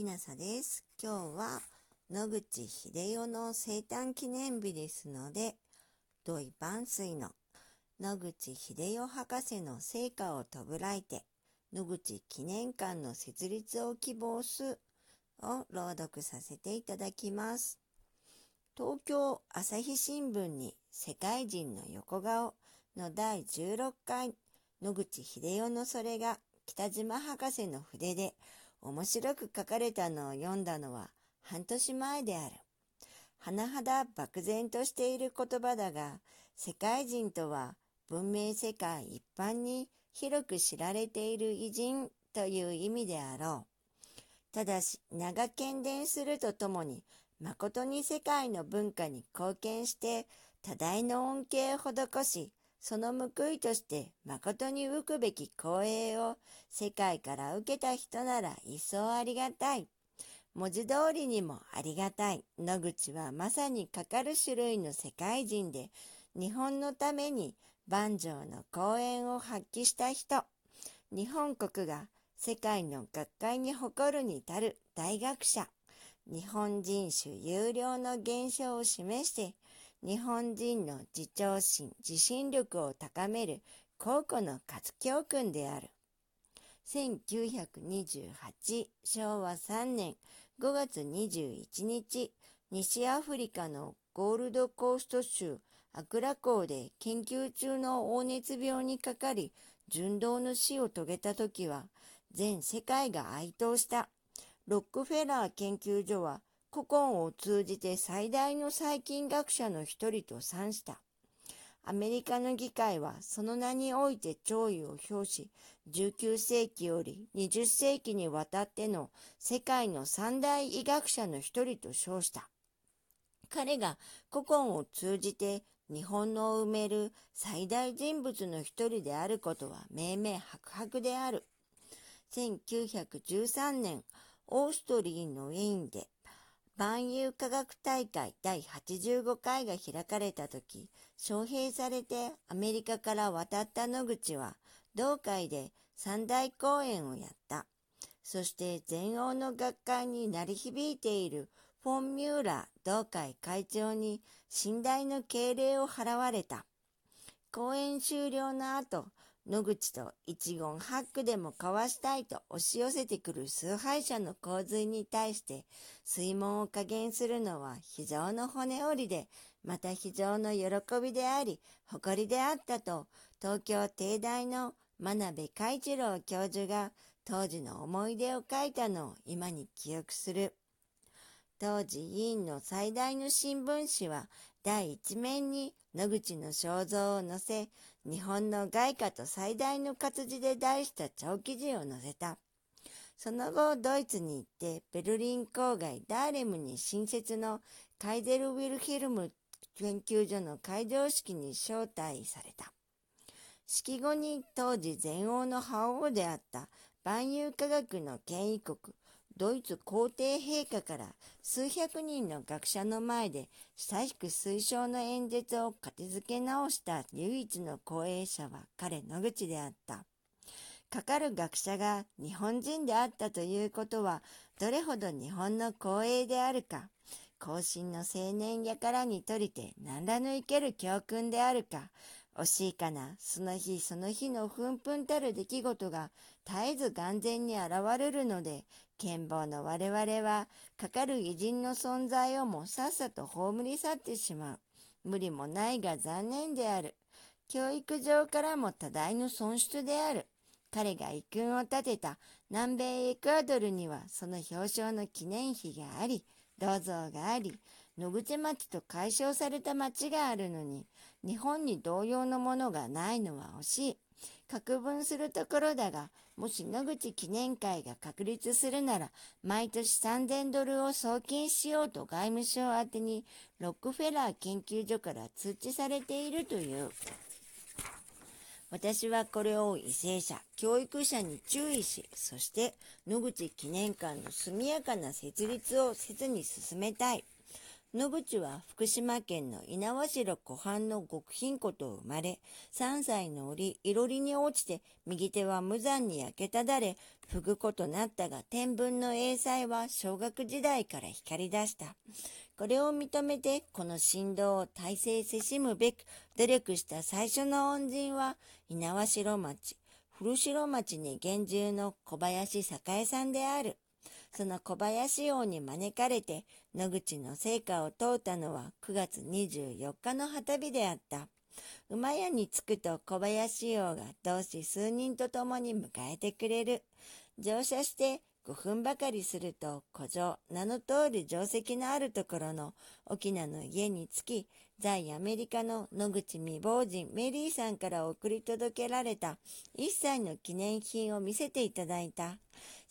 [0.00, 0.82] きなさです。
[0.98, 1.60] 今日は
[2.10, 5.56] 野口英世の生誕記念日ですので、
[6.24, 7.28] 土井万水の
[8.00, 11.26] 野口英世博士の成果を弔いて、
[11.74, 14.78] 野口記念館の設立を希望す
[15.42, 17.78] を朗読させていただきます。
[18.74, 22.54] 東京朝日新聞に世界人の横顔
[22.96, 24.34] の第16回
[24.80, 28.32] 野口英世のそれが北島博士の筆で
[28.82, 31.10] 面白く書かれたのを読んだのは
[31.42, 32.54] 半年前である。
[33.42, 36.20] 甚だ漠然としている言葉だが、
[36.56, 37.74] 世界人とは
[38.08, 44.22] 文明世界一般に広く知られている偉人という意味であろう。
[44.52, 47.02] ただし、名が喧伝するとともに、
[47.40, 50.26] 誠に世界の文化に貢献して
[50.62, 56.36] 多大の恩恵を施し、その報いとして誠に受くべき光栄を
[56.70, 59.86] 世界から受けた人なら一層ありがたい。
[60.54, 62.44] 文字通りにもありがたい。
[62.58, 65.90] 野口はまさにかかる種類の世界人で、
[66.34, 67.54] 日本のために
[67.86, 70.44] 万丈の講演を発揮した人。
[71.12, 75.68] 日本国が世界の学会に誇るに至る大学者。
[76.26, 79.54] 日本人種有料の現象を示して、
[80.02, 83.60] 日本人の自重心、自信力を高める
[83.98, 85.90] 高古の活教訓である。
[86.86, 90.16] 1928昭和3年
[90.58, 92.32] 5月21日、
[92.70, 95.58] 西アフリカのゴールドコースト州
[95.92, 99.52] アクラ港で研究中の黄熱病にかかり、
[99.88, 101.86] 順道の死を遂げた時は、
[102.32, 104.08] 全世界が哀悼した。
[104.68, 106.40] ロックフェラー研究所は、
[106.72, 111.00] 古今を通じて最大の細菌学者の一人と賛した。
[111.84, 115.50] アメリカの議会はその名において弔意を表し、
[115.90, 122.48] 19世紀より20世紀にわたっての世界の三大医学者の一人と称した。
[123.48, 123.98] 彼が
[124.30, 131.44] 古今を通じて日本の埋める最大人物の一人であることは明々白々である。
[132.32, 134.04] 1913年、
[134.46, 136.06] オーストリーのウィーンで
[136.80, 144.56] 万有科学大会第85回が開かれた時、招聘されてアメリカから渡った野口は、
[144.94, 147.66] 同会で三大公演をやった。
[148.22, 151.50] そして全欧の学会に鳴り響いている
[151.82, 156.64] フォン・ミューラー同会会長に信頼の敬礼を払われた。
[157.52, 159.04] 公演終了の後、
[159.46, 165.64] 野口と一言八句でも交わしたいと押し寄せてくる崇拝者の洪水に対して
[166.04, 169.28] 水門を加減するのは非常の骨折りで、
[169.64, 170.68] また非常の喜
[171.02, 173.06] びであり、誇りであったと、
[173.40, 176.92] 東京帝大の真鍋海一郎教授が
[177.24, 180.54] 当時の思い出を書いたのを今に記憶する。
[181.58, 184.28] 当時委員の最大の新聞紙は
[184.62, 187.68] 第一面に野口の肖像を載せ、
[188.04, 192.38] 日本の外貨と最大の活字で題した長記事を載せた。
[193.16, 197.60] その後、ドイツに行って、ベルリン郊外ダーレムに新設の
[197.98, 199.32] カイゼルウィルヒルム
[199.76, 202.72] 研究所の開場式に招待された。
[203.66, 206.68] 式後に当時全欧の覇王であった
[207.04, 208.78] 万有科学の権威国、
[209.40, 211.06] ドイツ皇帝陛下から
[211.42, 220.04] 数百人の学者の前で親しく推奨の演説を書き付け直した唯一の講演者は彼野口であった。
[220.90, 224.22] かかる学者が日本人であったということは
[224.60, 226.90] どれほど日本の光栄であるか、
[227.38, 231.88] 後進の青年やからにとりて何らの生ける教訓であるか、
[232.36, 236.10] 惜しいかな、その日その日のふんふんたる出来事が
[236.46, 238.64] 絶えず眼前に現れるので、
[238.98, 244.60] 剣謀の我々は、かかる偉人の存在をもさっさと葬り去ってしまう。
[245.04, 246.94] 無理もないが残念である。
[247.48, 250.26] 教育上からも多大の損失である。
[250.70, 252.18] 彼が遺訓を立てた
[252.48, 256.24] 南米エクアドルにはその表彰の記念碑があり、
[256.58, 257.58] 銅像があり、
[258.00, 260.86] 野口町と解消された町があるのに、
[261.22, 263.98] 日本に同様のものがないのは惜しい。
[264.48, 269.10] 格分するところだが、もし野口記念会が確立するなら、
[269.42, 273.22] 毎年3000ドルを送金しようと外務省宛てに
[273.58, 276.88] ロックフェラー研究所から通知されているという。
[278.70, 282.72] 私はこれを為政者、教育者に注意し、そして
[283.06, 287.24] 野口記念館の速やかな設立を切に進めたい。
[287.92, 292.38] 野口は福島県の猪苗代湖畔の極貧湖と生まれ、
[292.72, 296.96] 3歳の折、いろりに落ちて、右手は無残に焼けただれ、
[297.26, 301.96] ふぐことなったが、天文の英才は小学時代から光り出した。
[302.56, 305.96] これを認めて、この振動を体制せしむべく、
[306.38, 308.36] 努力した最初の恩人は、
[308.68, 309.76] 猪苗代町、
[310.16, 313.76] 古城町に現住の小林栄さんである。
[314.32, 316.44] その小林王に招かれて
[316.74, 321.28] 野口の成果を問うたのは9月24日の旗日であった。
[321.88, 326.82] 馬屋に着くと小林王が同志数人と共に迎えてくれる。
[327.38, 332.74] 乗車して5分ばかりすると古城、名の通り定石のあるところの
[333.06, 334.48] 沖縄の家に着き、
[334.78, 339.36] 在アメリカの野口未亡人メリーさんから送り届けられた
[339.76, 342.38] 一切の記念品を見せていただいた。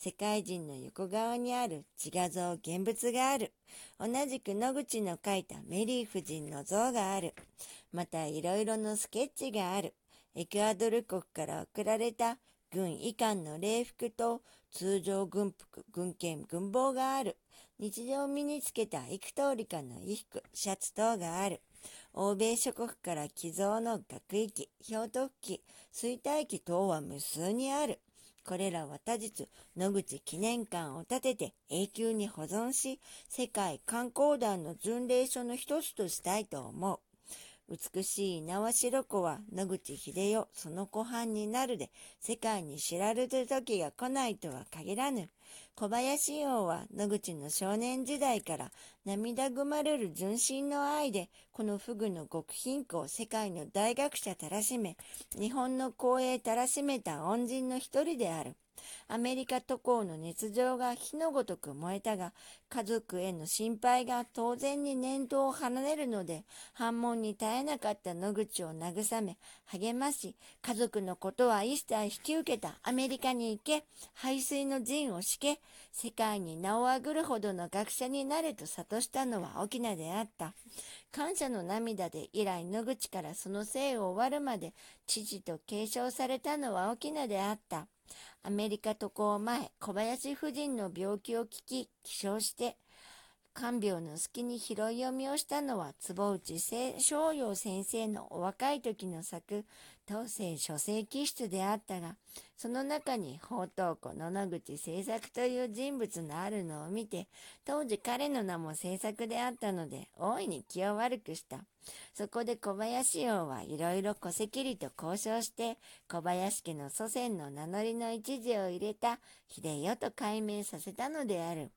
[0.01, 3.51] 世界人の横側にある自画像現物がある。
[3.99, 7.35] 同じく野口の描いたメリー夫人の像がある。
[7.91, 9.93] またいろいろのスケッチがある。
[10.35, 12.37] エクアドル国から送られた
[12.71, 14.41] 軍医官の礼服と
[14.71, 17.35] 通常軍服、軍剣、軍帽がある。
[17.77, 21.59] 日常身につけた幾通りかの衣服、シャツ等がある。
[22.13, 25.61] 欧米諸国から寄贈の学域、氷徳機、
[25.93, 27.99] 衰退機等は無数にある。
[28.45, 29.47] これらは他日、
[29.77, 36.99] 野口記念館を建てて永久に保存し、世界観光団の巡礼所の一つとしたいと思う。
[37.69, 45.29] 美しい猪苗代湖は野口秀世その湖畔になるで世界に知られる時が来ないとは限らぬ。
[45.75, 48.71] 小林王は野口の少年時代から
[49.05, 54.97] 涙ぐまれる純真の愛でこのフグの極貧苦を世界の大学者たらしめ
[55.37, 58.55] 日本の光栄たらしめた恩人の一人である。
[59.07, 62.33] アメリカ渡航の熱情が火のごとく燃えたが、
[62.69, 75.61] 家族への心配が当然に念頭を離れるので、反問に耐えなかった野口を慰め、励まし、家族のことは一切引き受けたアメリカに行け、排水の陣を敷け、
[75.91, 80.53] 世界に名を上ぐるほどの学者になれと諭したのは沖縄であった。
[81.11, 84.73] 感謝の涙で以来野口からその生を終わるまで
[85.07, 87.87] 父と継承されたのは沖縄であった。
[88.43, 92.77] アメリカ渡航前、小林夫人の病気を聞き、起床して、
[93.53, 99.65] 看病の隙に拾い読みをしたのは坪内正陽先生のお若い時の作。
[100.09, 102.15] 東西書生気質であったが
[102.57, 107.27] その中に宝刀庫野々口製作という人物のあるのを見て
[107.63, 111.59] 当時彼の名も製作であったので大いに気を悪くした
[112.15, 115.77] そこで小林王はいろいろ戸籍りと交渉して
[116.07, 121.69] 小林家の祖先の名乗りの一字を入れた秀代と改名させたのである。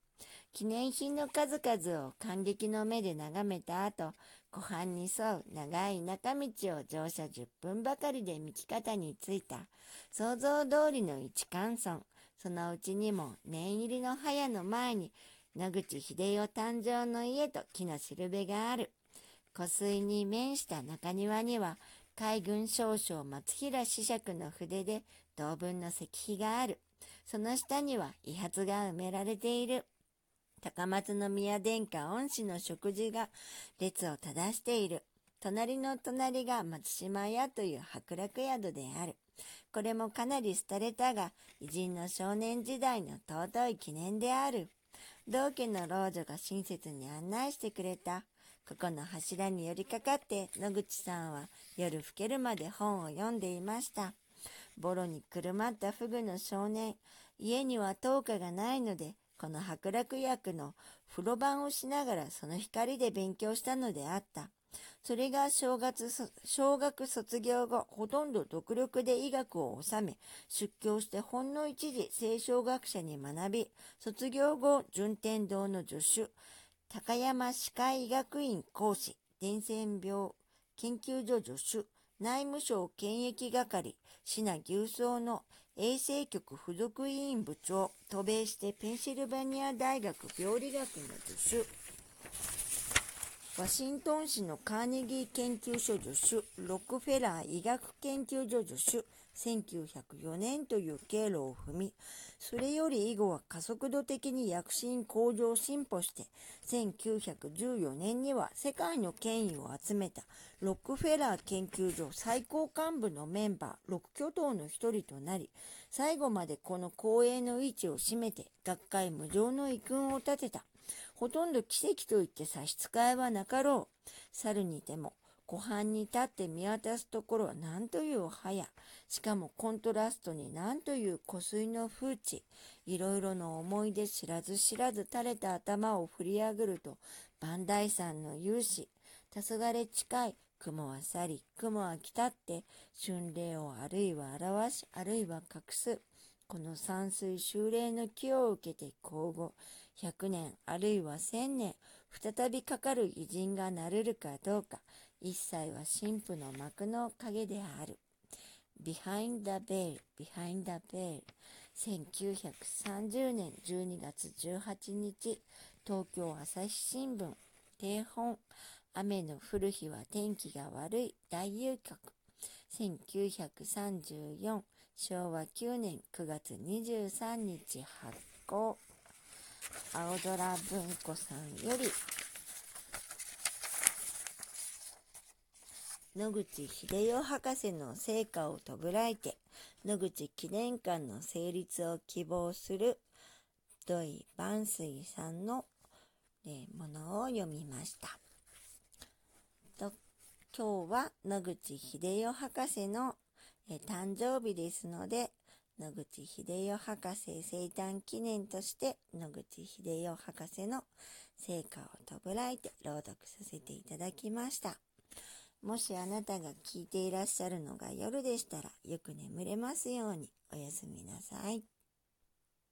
[0.55, 4.12] 記念品の数々を感激の目で眺めた後、
[4.52, 9.66] 湖畔に沿う長い中道を乗車10分ばかりで道方に着いた。
[10.10, 12.00] 想像通りの一貫村。
[12.37, 15.10] そのうちにも念入りの早の前に
[15.56, 18.93] 野口秀夫誕生の家と木のしるべがある。
[19.54, 21.78] 湖水に面した中庭には
[22.14, 25.02] 海軍少将松平子爵の筆で
[25.34, 26.78] 同文の石碑がある。
[27.25, 29.87] その下には遺髪が埋められている。
[30.62, 33.29] 高松宮殿下恩師の食事が
[33.81, 35.03] 列を正している。
[35.41, 39.17] 隣の隣が松島屋という白楽宿である。
[39.73, 44.69] これもかなり廃れたが、偉人の少年時代の尊い記念である。
[45.26, 48.25] 同家の老女が親切に案内してくれた。
[48.69, 54.14] ここの柱に寄りかかって野口さんは夜更けるまで本を読んでいました。
[54.78, 56.95] ボロにくるまったフグの少年、
[57.40, 60.72] 家には灯火がないのでこの白楽薬の
[61.11, 64.50] 風呂番をしながらその光で勉強したのであった。
[65.02, 65.96] それが小学
[66.44, 70.16] 小学卒業後、ほとんど独力で医学を収め、
[70.49, 73.68] 出教してほんの一時清少学者に学び、
[73.99, 76.30] 卒業後、順天堂の助手、
[76.88, 80.30] 高山歯科医学院講師、伝染病
[80.76, 81.84] 研究所助手、
[82.20, 85.42] 内務省検疫係、品牛草の
[85.79, 90.85] 衛生局附属委員部長、渡米してペンシルバニア大学病理学の
[91.25, 91.64] 助
[93.57, 99.02] 手、ワシントン市のカーネギー研究所助手、ロックフェラー医学研究所助手、
[99.44, 101.92] 1904年という経路を踏み、
[102.38, 106.26] それより以後は加速度的に躍進向上進歩して、
[106.68, 110.22] 1914年には世界の権威を集めた
[110.61, 115.50] ロックフェラー研究所最高幹部のメンバー、六巨頭の一人となり、
[115.90, 120.64] 最後までこの光栄の位置を占めて、学会無常の遺訓を立てた。
[121.14, 124.11] ほとんど奇跡と言って差し支えはなかろう。
[124.32, 125.14] 猿にても、
[125.52, 128.64] 湖畔に立って見渡すところは何という葉や、
[129.06, 132.42] しかもコントラストに何という湖水の風地、
[132.87, 136.97] いろいろの思い出知らず知らず垂れた頭を振り上げると、
[137.38, 138.88] 磐梯山の勇士、
[139.30, 142.64] 黄昏近い、雲は去り、雲は来たって、
[143.04, 146.00] 春霊をあるいは表し、あるいは隠す。
[146.47, 149.50] この山水修霊の木を受けて交互、
[150.00, 151.75] 100年あるいは1000年、
[152.11, 154.80] 再びかかる偉人がなれるかどうか、
[155.25, 157.97] 一切は神父の幕の影である。
[158.85, 161.23] Behind the Veil, Behind the Veil.
[161.79, 165.41] 1930年12月18日
[165.87, 167.33] 東京朝日新聞
[167.79, 168.37] 定本。
[168.95, 171.14] 雨の降る日は天気が悪い。
[171.31, 171.97] 大遊曲。
[172.76, 174.62] 1934
[174.97, 178.76] 昭和9年9月23日発行。
[179.93, 181.87] 青空文庫さんより
[186.14, 189.38] 野口秀夫博士の成果を弔いて
[189.83, 192.99] 野口記念館の成立を希望する
[193.87, 195.64] 土井万水さんの
[196.47, 198.09] えものを読みました。
[199.78, 199.95] と
[200.54, 203.14] 今日は野口秀夫博士の
[203.71, 205.31] え誕生日ですので
[205.78, 210.85] 野口秀夫博士生誕記念として野口秀夫博士の
[211.38, 214.76] 成果を弔いて朗読させていただきました。
[215.62, 221.72] もしあなたが聞いていらっしゃるのが夜でしたらよく眠れますようにおやすみなさい。